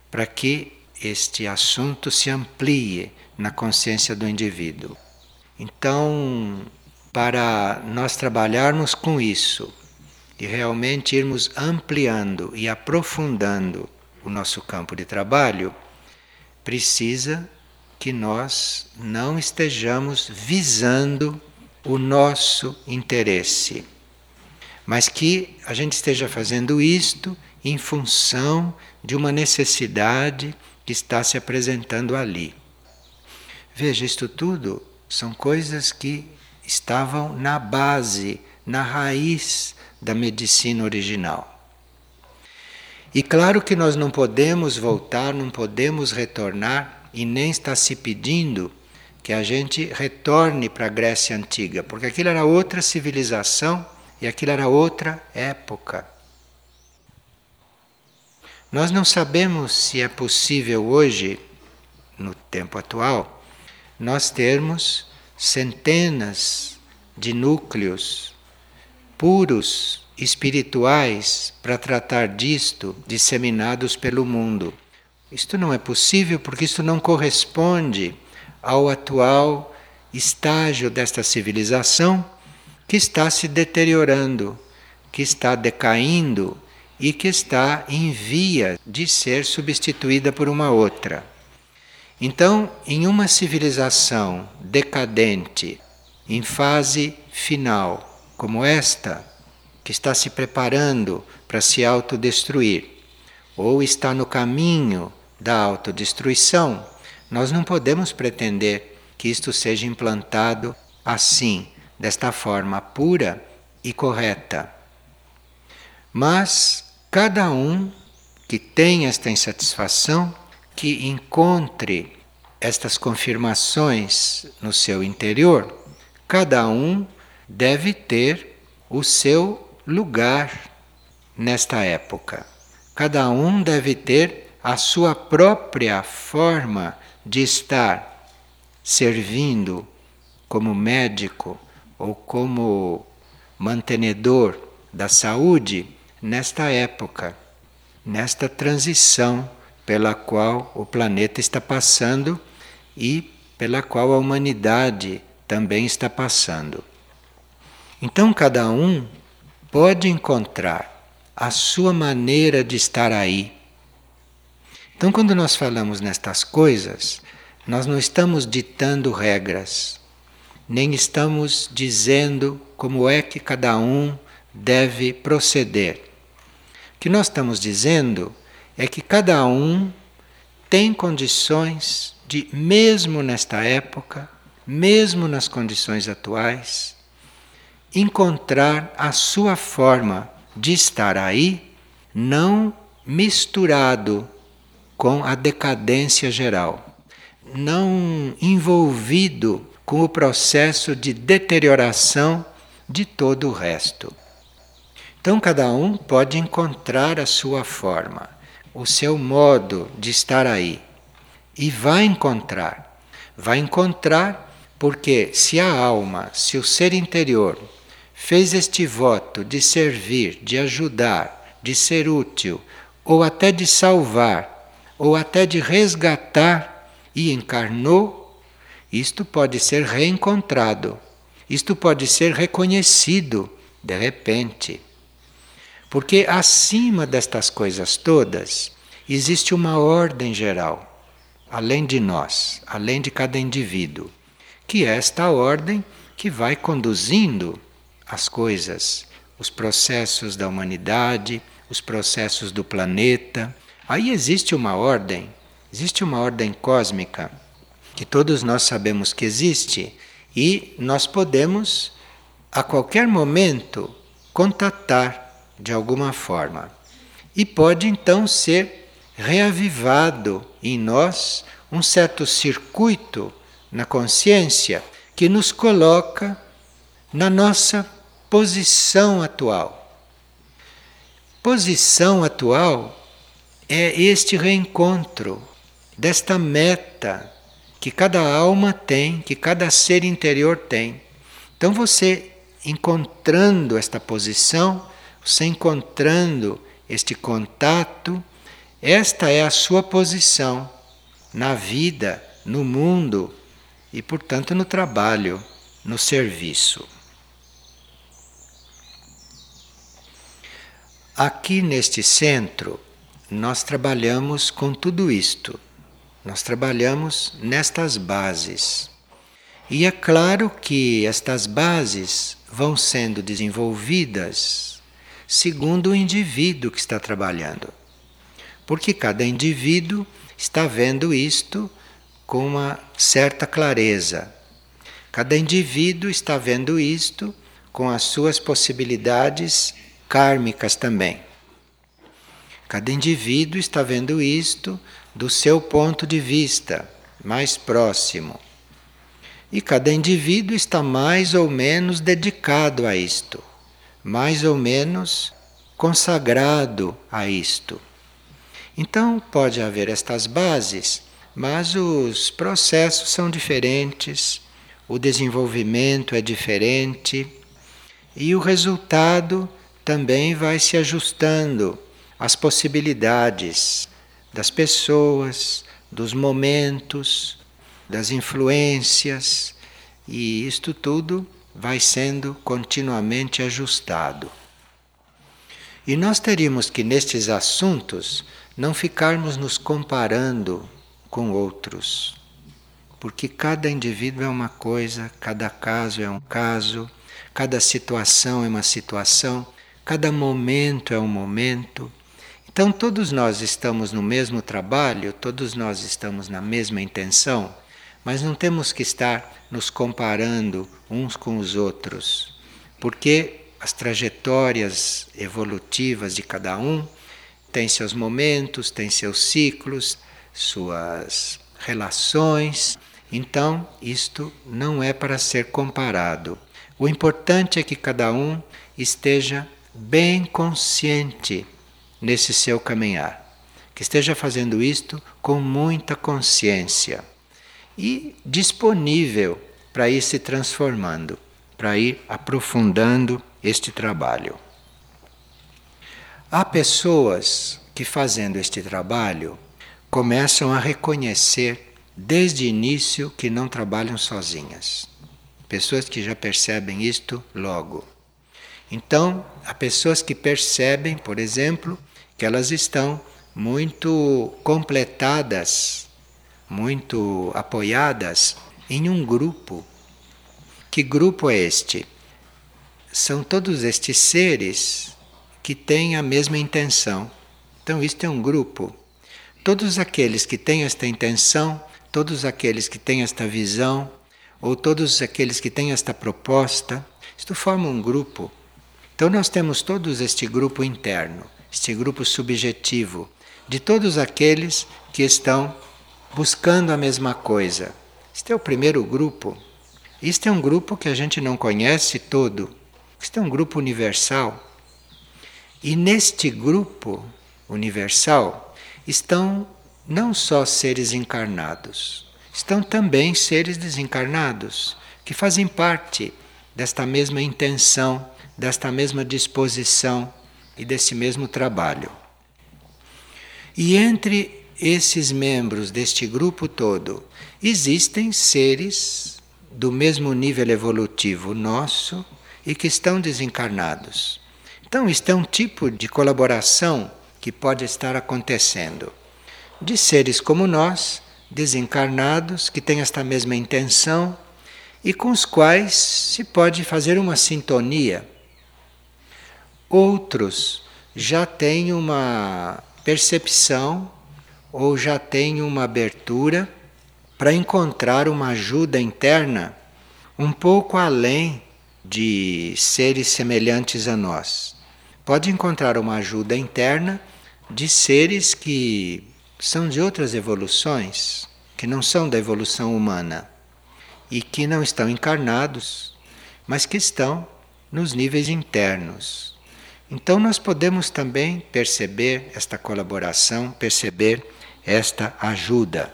[0.10, 4.96] para que este assunto se amplie na consciência do indivíduo.
[5.60, 6.62] Então,
[7.12, 9.74] para nós trabalharmos com isso
[10.40, 13.90] e realmente irmos ampliando e aprofundando
[14.24, 15.74] o nosso campo de trabalho,
[16.64, 17.50] precisa
[18.00, 21.40] que nós não estejamos visando
[21.86, 23.86] o nosso interesse,
[24.86, 30.56] mas que a gente esteja fazendo isto em função de uma necessidade
[30.86, 32.54] que está se apresentando ali.
[33.76, 36.26] Veja, isto tudo são coisas que
[36.66, 41.52] estavam na base, na raiz da medicina original.
[43.14, 48.72] E claro que nós não podemos voltar, não podemos retornar, e nem está se pedindo
[49.24, 53.86] que a gente retorne para a Grécia Antiga, porque aquilo era outra civilização
[54.22, 56.06] e aquilo era outra época.
[58.76, 61.40] Nós não sabemos se é possível hoje,
[62.20, 63.42] no tempo atual,
[63.98, 65.08] nós termos
[65.38, 66.78] centenas
[67.18, 68.36] de núcleos
[69.18, 74.74] puros espirituais para tratar disto disseminados pelo mundo.
[75.32, 78.14] Isto não é possível porque isto não corresponde
[78.62, 79.74] ao atual
[80.14, 82.30] estágio desta civilização
[82.86, 84.60] que está se deteriorando,
[85.14, 86.60] que está decaindo
[87.00, 91.24] e que está em via de ser substituída por uma outra.
[92.20, 95.82] Então, em uma civilização decadente,
[96.28, 99.26] em fase final, como esta,
[99.84, 102.90] que está se preparando para se autodestruir,
[103.58, 106.86] ou está no caminho da autodestruição,
[107.30, 111.68] nós não podemos pretender que isto seja implantado assim,
[112.00, 113.44] desta forma pura
[113.84, 114.74] e correta.
[116.12, 116.85] Mas
[117.16, 117.90] cada um
[118.46, 120.36] que tem esta insatisfação
[120.76, 122.12] que encontre
[122.60, 125.74] estas confirmações no seu interior,
[126.28, 127.08] cada um
[127.48, 130.70] deve ter o seu lugar
[131.38, 132.46] nesta época.
[132.94, 138.30] Cada um deve ter a sua própria forma de estar
[138.84, 139.88] servindo
[140.50, 141.58] como médico
[141.98, 143.08] ou como
[143.58, 144.60] mantenedor
[144.92, 147.36] da saúde nesta época,
[148.06, 149.50] nesta transição
[149.86, 152.40] pela qual o planeta está passando
[152.98, 156.84] e pela qual a humanidade também está passando.
[158.02, 159.08] Então, cada um
[159.72, 160.92] pode encontrar
[161.36, 163.54] a sua maneira de estar aí.
[164.96, 167.22] Então, quando nós falamos nestas coisas,
[167.68, 170.00] nós não estamos ditando regras,
[170.68, 174.18] nem estamos dizendo como é que cada um
[174.56, 176.02] deve proceder.
[176.96, 178.34] O que nós estamos dizendo
[178.78, 179.92] é que cada um
[180.70, 184.30] tem condições de, mesmo nesta época,
[184.66, 186.96] mesmo nas condições atuais,
[187.94, 191.72] encontrar a sua forma de estar aí,
[192.14, 192.74] não
[193.06, 194.28] misturado
[194.98, 196.98] com a decadência geral,
[197.54, 202.44] não envolvido com o processo de deterioração
[202.90, 204.14] de todo o resto.
[205.26, 208.30] Então, cada um pode encontrar a sua forma,
[208.76, 210.80] o seu modo de estar aí.
[211.58, 213.02] E vai encontrar.
[213.36, 217.58] Vai encontrar porque, se a alma, se o ser interior
[218.14, 222.62] fez este voto de servir, de ajudar, de ser útil,
[223.04, 228.40] ou até de salvar, ou até de resgatar e encarnou,
[228.94, 231.00] isto pode ser reencontrado,
[231.50, 233.50] isto pode ser reconhecido
[233.84, 234.86] de repente.
[235.90, 238.72] Porque acima destas coisas todas
[239.08, 241.04] existe uma ordem geral,
[241.50, 244.10] além de nós, além de cada indivíduo,
[244.68, 245.84] que é esta ordem
[246.18, 247.60] que vai conduzindo
[248.06, 249.06] as coisas,
[249.38, 253.56] os processos da humanidade, os processos do planeta.
[253.88, 255.30] Aí existe uma ordem,
[255.72, 257.32] existe uma ordem cósmica
[257.96, 259.96] que todos nós sabemos que existe
[260.36, 261.94] e nós podemos
[262.52, 263.94] a qualquer momento
[264.34, 265.25] contatar
[265.60, 266.72] de alguma forma.
[267.36, 273.34] E pode então ser reavivado em nós um certo circuito
[273.72, 274.84] na consciência
[275.16, 276.38] que nos coloca
[277.12, 277.90] na nossa
[278.30, 279.82] posição atual.
[281.42, 282.98] Posição atual
[283.70, 285.42] é este reencontro
[285.98, 287.32] desta meta
[287.80, 291.02] que cada alma tem, que cada ser interior tem.
[291.56, 292.32] Então você
[292.66, 294.86] encontrando esta posição,
[295.26, 298.24] você encontrando este contato,
[298.80, 300.70] esta é a sua posição
[301.34, 303.34] na vida, no mundo
[303.92, 305.44] e, portanto, no trabalho,
[305.84, 306.88] no serviço.
[311.18, 312.80] Aqui neste centro,
[313.32, 315.60] nós trabalhamos com tudo isto.
[316.24, 318.92] Nós trabalhamos nestas bases.
[319.70, 324.75] E é claro que estas bases vão sendo desenvolvidas
[325.28, 327.74] segundo o indivíduo que está trabalhando.
[328.66, 330.06] Porque cada indivíduo
[330.38, 331.70] está vendo isto
[332.26, 334.34] com uma certa clareza.
[335.12, 337.34] Cada indivíduo está vendo isto
[337.72, 339.74] com as suas possibilidades
[340.10, 341.22] kármicas também.
[342.68, 344.80] Cada indivíduo está vendo isto
[345.14, 346.90] do seu ponto de vista
[347.24, 348.40] mais próximo.
[349.52, 353.42] E cada indivíduo está mais ou menos dedicado a isto
[354.08, 355.34] mais ou menos
[355.76, 357.82] consagrado a isto.
[358.78, 361.02] Então pode haver estas bases,
[361.36, 364.42] mas os processos são diferentes,
[364.88, 367.26] o desenvolvimento é diferente
[368.16, 369.50] e o resultado
[369.84, 371.76] também vai se ajustando
[372.20, 373.90] às possibilidades
[374.32, 377.40] das pessoas, dos momentos,
[377.90, 379.56] das influências,
[380.08, 384.30] e isto tudo vai sendo continuamente ajustado.
[385.88, 388.26] E nós teríamos que, nestes assuntos,
[388.58, 390.68] não ficarmos nos comparando
[391.10, 392.18] com outros,
[393.00, 396.90] porque cada indivíduo é uma coisa, cada caso é um caso,
[397.34, 399.46] cada situação é uma situação,
[399.86, 401.92] cada momento é um momento.
[402.50, 407.54] Então, todos nós estamos no mesmo trabalho, todos nós estamos na mesma intenção,
[408.06, 412.40] mas não temos que estar nos comparando uns com os outros,
[412.80, 416.88] porque as trajetórias evolutivas de cada um
[417.52, 419.98] têm seus momentos, têm seus ciclos,
[420.32, 422.78] suas relações.
[423.12, 426.38] Então, isto não é para ser comparado.
[426.78, 428.40] O importante é que cada um
[428.78, 431.44] esteja bem consciente
[432.00, 433.26] nesse seu caminhar,
[433.74, 437.04] que esteja fazendo isto com muita consciência
[437.78, 439.40] e disponível
[439.74, 441.20] para ir se transformando,
[441.58, 444.36] para ir aprofundando este trabalho.
[446.32, 449.38] Há pessoas que, fazendo este trabalho,
[449.90, 454.88] começam a reconhecer desde o início que não trabalham sozinhas.
[455.48, 457.86] Pessoas que já percebem isto logo.
[458.72, 461.78] Então, há pessoas que percebem, por exemplo,
[462.18, 463.00] que elas estão
[463.34, 465.85] muito completadas
[466.50, 468.38] muito apoiadas
[468.70, 469.66] em um grupo.
[470.70, 471.86] Que grupo é este?
[472.92, 474.96] São todos estes seres
[475.42, 477.10] que têm a mesma intenção.
[477.64, 478.76] Então, isto é um grupo.
[479.44, 483.92] Todos aqueles que têm esta intenção, todos aqueles que têm esta visão,
[484.42, 486.86] ou todos aqueles que têm esta proposta,
[487.18, 488.32] isto forma um grupo.
[488.96, 493.10] Então nós temos todos este grupo interno, este grupo subjetivo,
[493.48, 495.54] de todos aqueles que estão
[496.16, 497.76] buscando a mesma coisa.
[498.16, 499.38] Este é o primeiro grupo.
[500.02, 502.56] Este é um grupo que a gente não conhece todo.
[503.02, 504.42] Este é um grupo universal.
[505.62, 507.04] E neste grupo
[507.50, 508.56] universal
[508.88, 509.46] estão
[509.86, 516.14] não só seres encarnados, estão também seres desencarnados, que fazem parte
[516.56, 520.12] desta mesma intenção, desta mesma disposição
[520.58, 521.92] e desse mesmo trabalho.
[523.58, 527.04] E entre esses membros deste grupo todo,
[527.42, 529.20] existem seres
[529.52, 532.04] do mesmo nível evolutivo nosso
[532.44, 534.20] e que estão desencarnados.
[534.66, 536.92] Então, isto é um tipo de colaboração
[537.22, 538.92] que pode estar acontecendo.
[539.62, 541.00] De seres como nós,
[541.30, 544.18] desencarnados, que têm esta mesma intenção
[544.84, 548.10] e com os quais se pode fazer uma sintonia.
[549.70, 550.64] Outros
[550.96, 553.92] já têm uma percepção
[554.58, 556.48] ou já tem uma abertura
[557.18, 559.54] para encontrar uma ajuda interna
[560.18, 561.44] um pouco além
[561.84, 564.56] de seres semelhantes a nós.
[565.04, 567.02] Pode encontrar uma ajuda interna
[567.50, 569.04] de seres que
[569.38, 571.28] são de outras evoluções,
[571.58, 573.30] que não são da evolução humana
[574.10, 575.98] e que não estão encarnados,
[576.48, 577.28] mas que estão
[577.70, 579.38] nos níveis internos.
[579.92, 584.26] Então nós podemos também perceber esta colaboração, perceber
[584.66, 585.94] esta ajuda.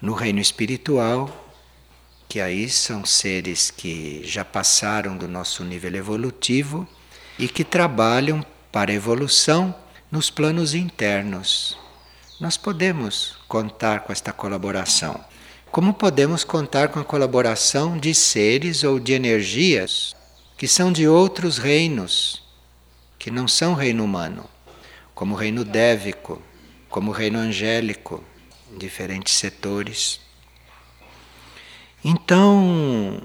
[0.00, 1.46] No reino espiritual,
[2.28, 6.86] que aí são seres que já passaram do nosso nível evolutivo
[7.38, 9.74] e que trabalham para a evolução
[10.10, 11.76] nos planos internos.
[12.38, 15.24] Nós podemos contar com esta colaboração.
[15.70, 20.14] Como podemos contar com a colaboração de seres ou de energias
[20.56, 22.42] que são de outros reinos,
[23.18, 24.44] que não são reino humano,
[25.14, 26.42] como o reino dévico,
[26.88, 28.22] como o reino angélico,
[28.72, 30.20] em diferentes setores.
[32.04, 33.22] Então,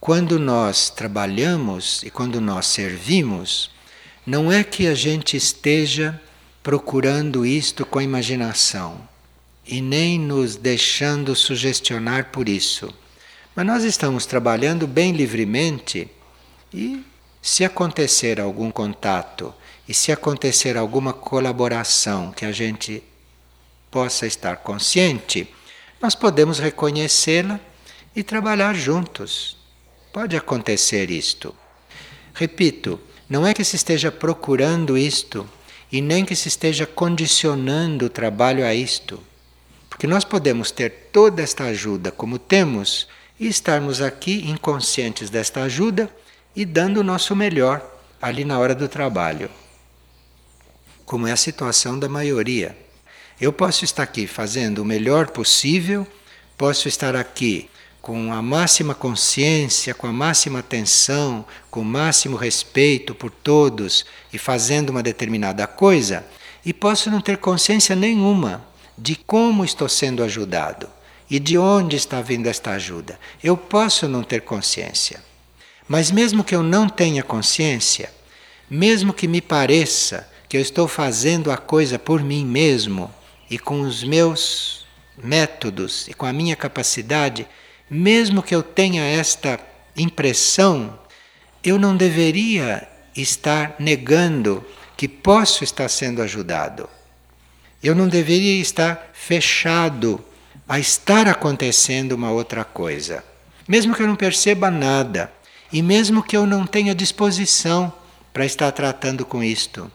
[0.00, 3.70] quando nós trabalhamos e quando nós servimos,
[4.26, 6.20] não é que a gente esteja
[6.62, 9.08] procurando isto com a imaginação
[9.66, 12.92] e nem nos deixando sugestionar por isso.
[13.54, 16.08] Mas nós estamos trabalhando bem livremente
[16.72, 17.02] e,
[17.40, 19.54] se acontecer algum contato
[19.88, 23.02] e se acontecer alguma colaboração que a gente
[23.90, 25.48] possa estar consciente,
[26.00, 27.60] nós podemos reconhecê-la
[28.14, 29.56] e trabalhar juntos.
[30.12, 31.54] Pode acontecer isto.
[32.34, 35.48] Repito, não é que se esteja procurando isto
[35.90, 39.22] e nem que se esteja condicionando o trabalho a isto.
[39.88, 43.06] Porque nós podemos ter toda esta ajuda como temos
[43.38, 46.10] e estarmos aqui inconscientes desta ajuda
[46.54, 47.84] e dando o nosso melhor
[48.20, 49.48] ali na hora do trabalho
[51.06, 52.76] como é a situação da maioria.
[53.40, 56.06] Eu posso estar aqui fazendo o melhor possível,
[56.58, 57.70] posso estar aqui
[58.02, 64.38] com a máxima consciência, com a máxima atenção, com o máximo respeito por todos e
[64.38, 66.24] fazendo uma determinada coisa,
[66.64, 68.66] e posso não ter consciência nenhuma
[68.98, 70.88] de como estou sendo ajudado
[71.30, 73.18] e de onde está vindo esta ajuda.
[73.42, 75.22] Eu posso não ter consciência.
[75.88, 78.12] Mas mesmo que eu não tenha consciência,
[78.68, 83.12] mesmo que me pareça que eu estou fazendo a coisa por mim mesmo
[83.50, 84.86] e com os meus
[85.16, 87.46] métodos e com a minha capacidade,
[87.90, 89.58] mesmo que eu tenha esta
[89.96, 90.98] impressão,
[91.64, 92.86] eu não deveria
[93.16, 94.64] estar negando
[94.96, 96.88] que posso estar sendo ajudado.
[97.82, 100.24] Eu não deveria estar fechado
[100.68, 103.24] a estar acontecendo uma outra coisa.
[103.68, 105.32] Mesmo que eu não perceba nada
[105.72, 107.92] e mesmo que eu não tenha disposição
[108.32, 109.90] para estar tratando com isto.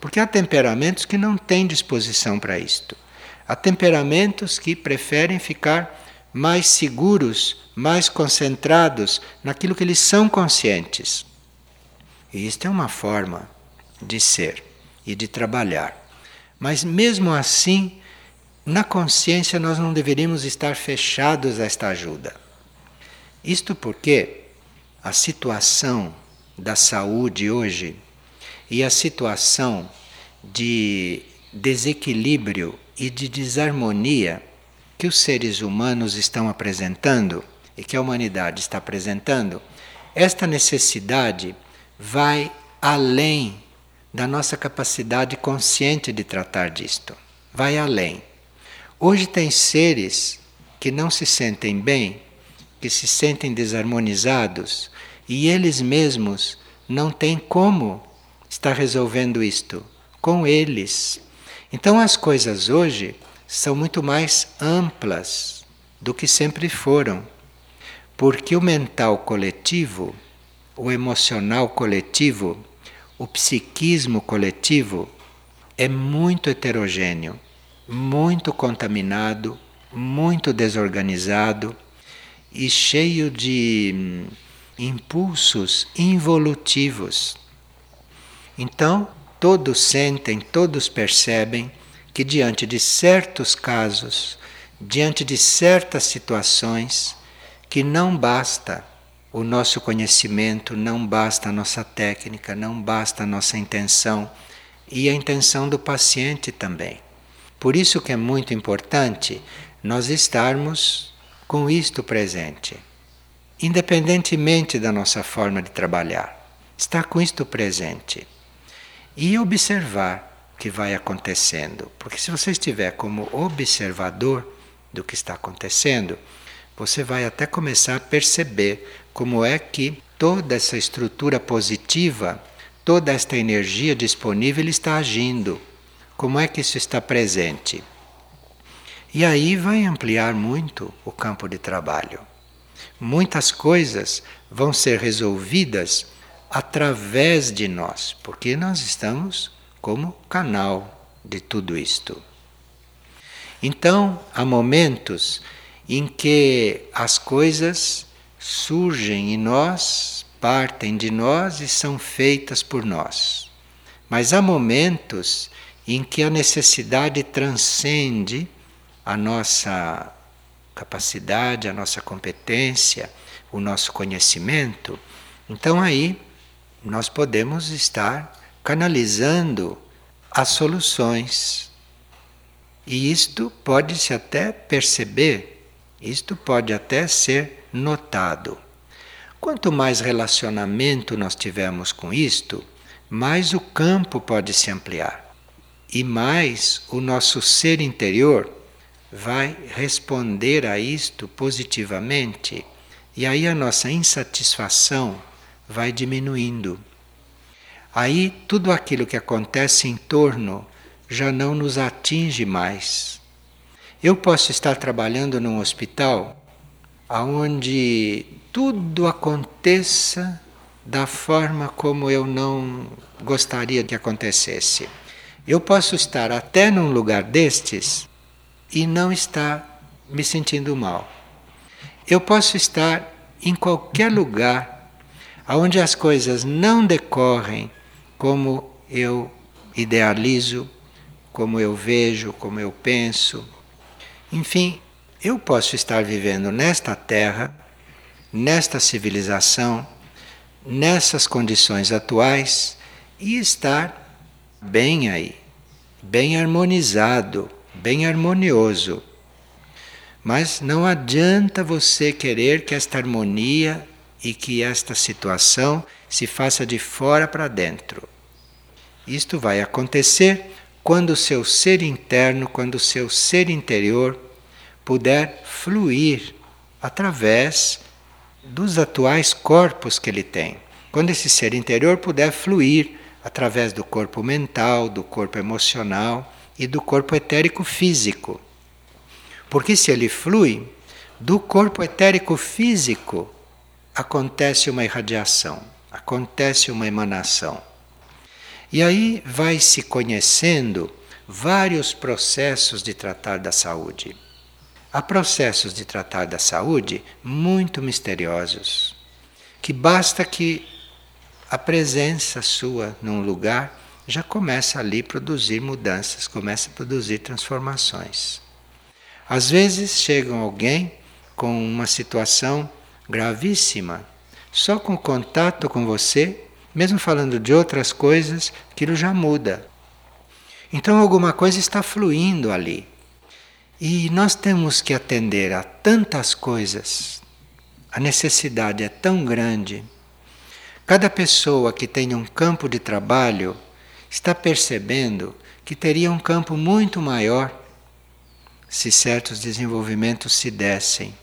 [0.00, 2.96] Porque há temperamentos que não têm disposição para isto.
[3.46, 6.00] Há temperamentos que preferem ficar
[6.32, 11.26] mais seguros, mais concentrados naquilo que eles são conscientes.
[12.32, 13.50] E isto é uma forma
[14.00, 14.62] de ser
[15.04, 15.96] e de trabalhar.
[16.58, 18.00] Mas mesmo assim,
[18.64, 22.34] na consciência nós não deveríamos estar fechados a esta ajuda.
[23.42, 24.42] Isto porque
[25.02, 26.14] a situação
[26.56, 27.96] da saúde hoje
[28.70, 29.88] e a situação
[30.42, 34.42] de desequilíbrio e de desarmonia
[34.96, 37.42] que os seres humanos estão apresentando
[37.76, 39.60] e que a humanidade está apresentando,
[40.14, 41.54] esta necessidade
[41.98, 43.62] vai além
[44.12, 47.16] da nossa capacidade consciente de tratar disto.
[47.52, 48.22] Vai além.
[48.98, 50.38] Hoje tem seres
[50.78, 52.20] que não se sentem bem
[52.80, 54.90] que se sentem desarmonizados
[55.28, 56.58] e eles mesmos
[56.88, 58.02] não têm como
[58.60, 59.82] estar resolvendo isto
[60.20, 61.18] com eles.
[61.72, 65.64] Então as coisas hoje são muito mais amplas
[65.98, 67.26] do que sempre foram,
[68.18, 70.14] porque o mental coletivo,
[70.76, 72.62] o emocional coletivo,
[73.18, 75.08] o psiquismo coletivo
[75.78, 77.40] é muito heterogêneo,
[77.88, 79.58] muito contaminado,
[79.90, 81.74] muito desorganizado
[82.52, 84.26] e cheio de hum,
[84.78, 87.40] impulsos involutivos.
[88.62, 89.08] Então,
[89.40, 91.72] todos sentem, todos percebem
[92.12, 94.38] que diante de certos casos,
[94.78, 97.16] diante de certas situações,
[97.70, 98.84] que não basta
[99.32, 104.30] o nosso conhecimento, não basta a nossa técnica, não basta a nossa intenção
[104.92, 107.00] e a intenção do paciente também.
[107.58, 109.40] Por isso que é muito importante
[109.82, 111.14] nós estarmos
[111.48, 112.78] com isto presente,
[113.58, 116.38] independentemente da nossa forma de trabalhar.
[116.76, 118.28] Estar com isto presente
[119.16, 121.90] e observar o que vai acontecendo.
[121.98, 124.46] Porque se você estiver como observador
[124.92, 126.18] do que está acontecendo,
[126.76, 132.42] você vai até começar a perceber como é que toda essa estrutura positiva,
[132.84, 135.60] toda esta energia disponível está agindo.
[136.16, 137.82] Como é que isso está presente?
[139.12, 142.20] E aí vai ampliar muito o campo de trabalho.
[142.98, 146.06] Muitas coisas vão ser resolvidas
[146.50, 152.20] através de nós, porque nós estamos como canal de tudo isto.
[153.62, 155.40] Então, há momentos
[155.88, 158.06] em que as coisas
[158.38, 163.50] surgem em nós, partem de nós e são feitas por nós.
[164.08, 165.50] Mas há momentos
[165.86, 168.48] em que a necessidade transcende
[169.04, 170.12] a nossa
[170.74, 173.10] capacidade, a nossa competência,
[173.52, 174.98] o nosso conhecimento.
[175.48, 176.18] Então aí
[176.84, 179.76] nós podemos estar canalizando
[180.30, 181.70] as soluções.
[182.86, 185.66] E isto pode-se até perceber,
[186.00, 188.58] isto pode até ser notado.
[189.40, 192.64] Quanto mais relacionamento nós tivermos com isto,
[193.08, 195.30] mais o campo pode se ampliar
[195.92, 198.50] e mais o nosso ser interior
[199.12, 202.64] vai responder a isto positivamente,
[203.16, 205.20] e aí a nossa insatisfação
[205.70, 206.80] vai diminuindo.
[207.94, 210.66] Aí tudo aquilo que acontece em torno
[211.08, 213.20] já não nos atinge mais.
[214.02, 216.36] Eu posso estar trabalhando num hospital
[217.08, 220.40] onde tudo aconteça
[220.84, 222.86] da forma como eu não
[223.22, 224.88] gostaria que acontecesse.
[225.46, 228.08] Eu posso estar até num lugar destes
[228.72, 231.08] e não estar me sentindo mal.
[232.08, 234.79] Eu posso estar em qualquer lugar
[235.56, 237.70] onde as coisas não decorrem
[238.16, 239.30] como eu
[239.76, 240.68] idealizo,
[241.32, 243.44] como eu vejo, como eu penso.
[244.32, 244.80] Enfim,
[245.22, 247.54] eu posso estar vivendo nesta terra,
[248.32, 249.86] nesta civilização,
[250.64, 252.76] nessas condições atuais
[253.18, 254.18] e estar
[254.60, 255.34] bem aí,
[256.02, 259.02] bem harmonizado, bem harmonioso.
[260.22, 263.86] Mas não adianta você querer que esta harmonia
[264.22, 268.08] e que esta situação se faça de fora para dentro.
[269.06, 270.52] Isto vai acontecer
[270.82, 274.18] quando o seu ser interno, quando o seu ser interior
[274.84, 276.34] puder fluir
[276.80, 277.80] através
[278.42, 280.56] dos atuais corpos que ele tem.
[280.90, 286.80] Quando esse ser interior puder fluir através do corpo mental, do corpo emocional e do
[286.80, 288.40] corpo etérico físico.
[289.48, 290.66] Porque se ele flui,
[291.18, 293.30] do corpo etérico físico
[293.94, 297.60] acontece uma irradiação, acontece uma emanação.
[298.72, 300.92] E aí vai se conhecendo
[301.26, 304.16] vários processos de tratar da saúde.
[304.92, 308.96] Há processos de tratar da saúde muito misteriosos,
[309.62, 310.66] que basta que
[311.50, 318.40] a presença sua num lugar já começa ali a produzir mudanças, começa a produzir transformações.
[319.28, 320.92] Às vezes chega alguém
[321.36, 322.68] com uma situação
[323.10, 324.06] gravíssima.
[324.52, 326.44] Só com contato com você,
[326.74, 329.68] mesmo falando de outras coisas, aquilo já muda.
[330.72, 332.86] Então alguma coisa está fluindo ali.
[333.80, 337.20] E nós temos que atender a tantas coisas.
[337.90, 339.82] A necessidade é tão grande.
[340.86, 343.56] Cada pessoa que tem um campo de trabalho
[344.08, 345.34] está percebendo
[345.64, 347.52] que teria um campo muito maior
[348.68, 351.14] se certos desenvolvimentos se dessem.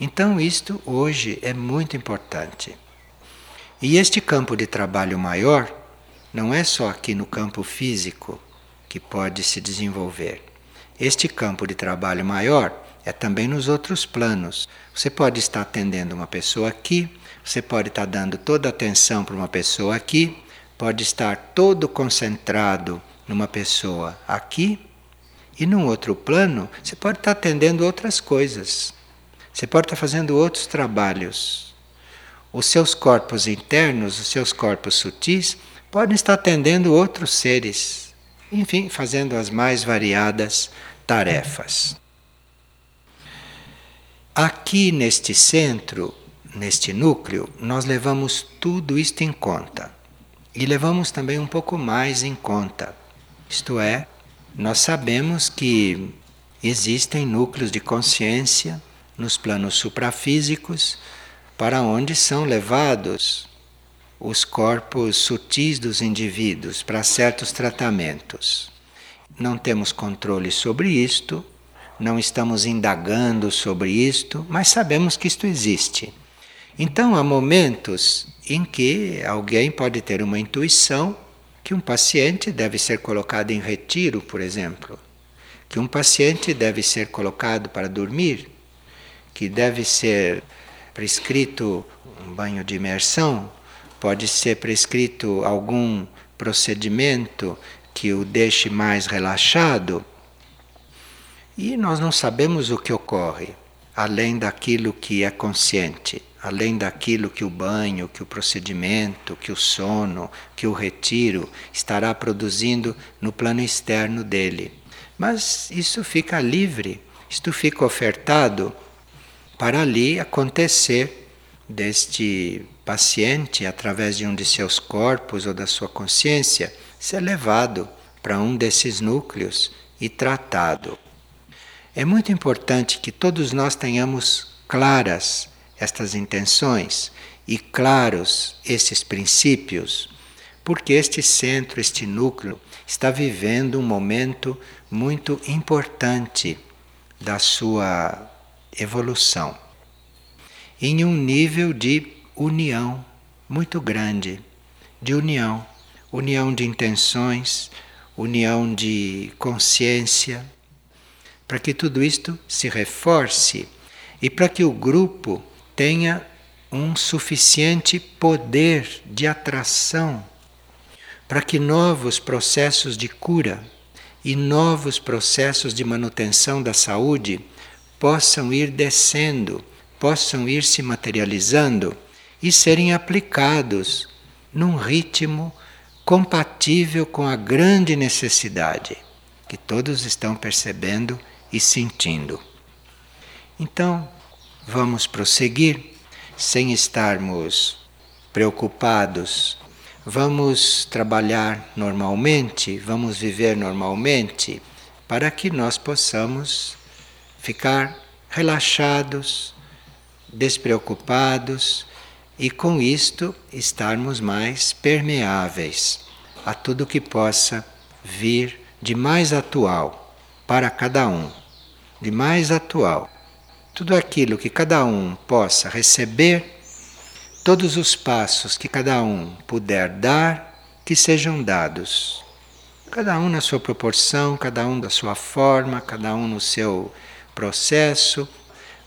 [0.00, 2.76] Então, isto hoje é muito importante.
[3.80, 5.72] E este campo de trabalho maior
[6.32, 8.40] não é só aqui no campo físico
[8.88, 10.42] que pode se desenvolver.
[10.98, 12.72] Este campo de trabalho maior
[13.04, 14.68] é também nos outros planos.
[14.94, 17.08] Você pode estar atendendo uma pessoa aqui,
[17.44, 20.36] você pode estar dando toda a atenção para uma pessoa aqui,
[20.76, 24.78] pode estar todo concentrado numa pessoa aqui,
[25.58, 28.92] e num outro plano, você pode estar atendendo outras coisas.
[29.54, 31.72] Você pode estar fazendo outros trabalhos.
[32.52, 35.56] Os seus corpos internos, os seus corpos sutis,
[35.92, 38.12] podem estar atendendo outros seres.
[38.50, 40.70] Enfim, fazendo as mais variadas
[41.06, 41.96] tarefas.
[44.34, 46.12] Aqui neste centro,
[46.56, 49.94] neste núcleo, nós levamos tudo isto em conta.
[50.52, 52.94] E levamos também um pouco mais em conta.
[53.48, 54.08] Isto é,
[54.52, 56.12] nós sabemos que
[56.60, 58.82] existem núcleos de consciência
[59.16, 60.98] nos planos suprafísicos
[61.56, 63.48] para onde são levados
[64.18, 68.70] os corpos sutis dos indivíduos para certos tratamentos.
[69.38, 71.44] Não temos controle sobre isto,
[71.98, 76.12] não estamos indagando sobre isto, mas sabemos que isto existe.
[76.78, 81.16] Então há momentos em que alguém pode ter uma intuição
[81.62, 84.98] que um paciente deve ser colocado em retiro, por exemplo,
[85.68, 88.53] que um paciente deve ser colocado para dormir,
[89.34, 90.42] que deve ser
[90.94, 91.84] prescrito
[92.24, 93.52] um banho de imersão,
[94.00, 96.06] pode ser prescrito algum
[96.38, 97.58] procedimento
[97.92, 100.04] que o deixe mais relaxado
[101.56, 103.54] e nós não sabemos o que ocorre
[103.94, 109.56] além daquilo que é consciente, além daquilo que o banho, que o procedimento, que o
[109.56, 114.72] sono, que o retiro estará produzindo no plano externo dele.
[115.16, 118.74] Mas isso fica livre, isto fica ofertado
[119.64, 121.26] para ali acontecer
[121.66, 127.88] deste paciente, através de um de seus corpos ou da sua consciência, ser levado
[128.22, 130.98] para um desses núcleos e tratado.
[131.96, 135.48] É muito importante que todos nós tenhamos claras
[135.78, 137.10] estas intenções
[137.48, 140.10] e claros esses princípios,
[140.62, 144.60] porque este centro, este núcleo, está vivendo um momento
[144.90, 146.58] muito importante
[147.18, 148.33] da sua
[148.78, 149.56] evolução,
[150.80, 153.04] em um nível de união
[153.48, 154.40] muito grande
[155.00, 155.64] de união
[156.14, 157.72] união de intenções,
[158.16, 160.44] união de consciência
[161.46, 163.68] para que tudo isto se reforce
[164.22, 165.42] e para que o grupo
[165.74, 166.24] tenha
[166.70, 170.24] um suficiente poder de atração
[171.26, 173.64] para que novos processos de cura
[174.24, 177.40] e novos processos de manutenção da saúde
[178.04, 179.64] possam ir descendo,
[179.98, 181.96] possam ir se materializando
[182.42, 184.06] e serem aplicados
[184.52, 185.50] num ritmo
[186.04, 188.98] compatível com a grande necessidade
[189.48, 191.18] que todos estão percebendo
[191.50, 192.38] e sentindo.
[193.58, 194.06] Então,
[194.68, 195.94] vamos prosseguir
[196.36, 197.78] sem estarmos
[198.34, 199.56] preocupados.
[200.04, 204.60] Vamos trabalhar normalmente, vamos viver normalmente,
[205.08, 206.76] para que nós possamos
[207.44, 207.94] ficar
[208.30, 209.54] relaxados,
[210.32, 211.86] despreocupados
[212.38, 216.00] e com isto estarmos mais permeáveis
[216.46, 217.62] a tudo que possa
[218.02, 220.16] vir de mais atual
[220.46, 221.30] para cada um
[222.00, 223.10] de mais atual.
[223.74, 226.62] Tudo aquilo que cada um possa receber,
[227.44, 232.24] todos os passos que cada um puder dar, que sejam dados.
[232.90, 236.92] Cada um na sua proporção, cada um da sua forma, cada um no seu
[237.34, 238.28] processo,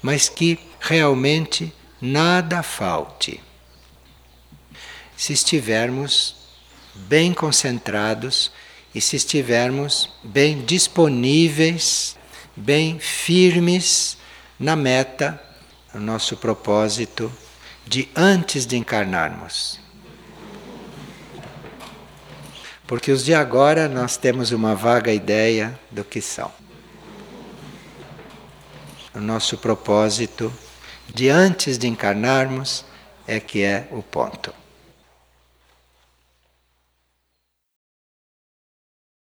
[0.01, 3.41] mas que realmente nada falte.
[5.15, 6.35] Se estivermos
[6.93, 8.51] bem concentrados
[8.93, 12.17] e se estivermos bem disponíveis
[12.57, 14.17] bem firmes
[14.59, 15.39] na meta,
[15.93, 17.31] no nosso propósito
[17.85, 19.79] de antes de encarnarmos.
[22.87, 26.51] Porque os de agora nós temos uma vaga ideia do que são.
[29.17, 30.53] O nosso propósito
[31.11, 32.85] de antes de encarnarmos
[33.25, 34.53] é que é o ponto.